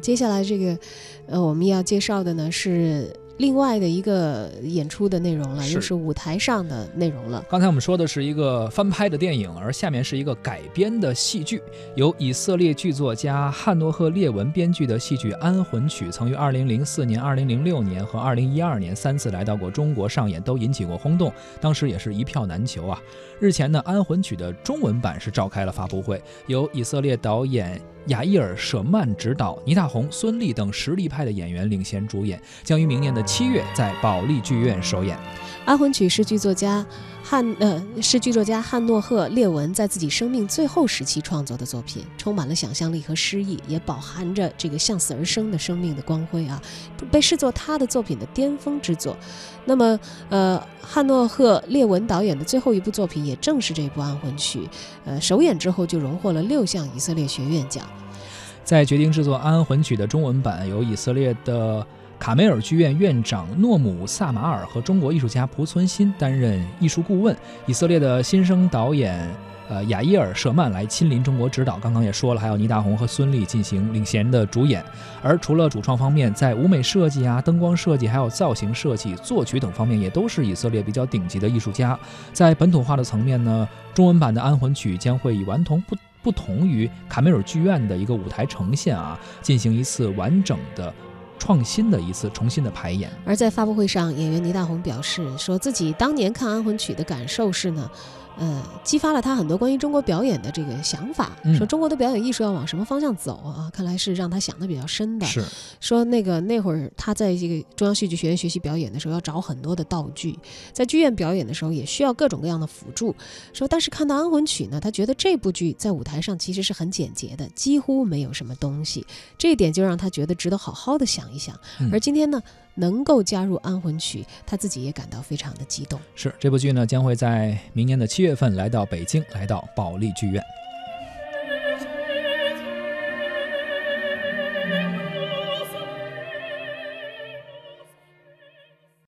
[0.00, 0.78] 接下来这个，
[1.26, 3.12] 呃，我们要介绍的呢是。
[3.38, 7.44] 另外的一个演出的内容了，又是舞台上的内容了。
[7.48, 11.62] 刚才我们说的是一个翻拍的电影，而下面是一个改编的戏剧，
[11.94, 23.00] 由以色列剧作家汉诺赫·列文编剧的戏剧《安魂曲》，曾于2004年、2006年和2012年三次来到过中国上演，都引起过轰动，当时也是一票难求啊。
[23.38, 27.80] 日前呢，《安魂曲》的中文版是召开了发布会，由以色列导演。
[28.06, 35.14] 雅伊尔·舍曼执导，倪大红、孙俪等实力派的演员领衔主演，将于明年的七月在保利剧院首演。
[35.66, 36.84] 《安魂曲》是剧作家。
[37.22, 46.58] 汉呃是剧作家汉诺赫·列文在自己生命最后时期创作的作品，充满了想象力和诗意，也饱含着这个向死而生的生命的光辉啊，
[47.10, 49.14] 被视作他的作品的巅峰之作。
[49.66, 50.00] 那么，
[50.30, 54.60] 呃，汉诺赫·列文导演的最后一部作品也正是这部《安魂曲》，
[55.04, 57.84] 呃，首演之后就荣获了六项以色列学院奖。
[58.64, 61.86] 在决定制作《安魂曲》的中文版，由以色列的。
[62.18, 69.26] 卡梅尔剧院院长诺姆·萨马尔和中国艺术家蒲存昕担任艺术顾问，以色列的新生导演
[69.68, 71.78] 呃雅伊尔·舍曼来亲临中国指导。
[71.78, 74.84] 刚刚也说了，还有倪大红和孙俪进行领衔的主演。
[75.22, 81.98] 而除了主创方面，在舞美设计啊、灯光设计、还有造型设计、作曲等方面，也都是以色列比较顶级的艺术家。
[82.32, 90.92] 在本土化的层面呢，中文版的《安魂曲》将会以顽童不不同于卡梅尔剧院的一个舞台呈现啊，进行一次完整的。
[91.48, 93.10] 创新的一次重新的排演。
[93.24, 97.90] 而在发布会上，演员倪大红表示，说自己当年看《安魂曲》的感受是呢。
[98.38, 103.68] 呃，激发了他很多关于中国表演的这个想法，说中国的表演艺术要往什么方向走啊？
[103.72, 105.26] 看来是让他想的比较深的。
[105.26, 105.44] 是
[105.80, 110.38] 说那个那会儿他在这个中央戏剧学院学习表演的时候，要找很多的道具，
[110.72, 113.14] 在剧院表演的时候也需要各种各样的辅助。
[113.52, 119.04] 说但是看到《安魂曲》呢，他觉得这部剧在舞台上其实是很简洁的，几乎没有什么东西，
[119.36, 121.58] 这一点就让他觉得值得好好的想一想。
[121.90, 122.40] 而今天呢？
[122.78, 125.98] 能够加入《安魂曲》，他自己也感到非常的激动。
[126.14, 130.44] 是这部剧呢，将会在明年的七月份来到北京，来到保利剧院。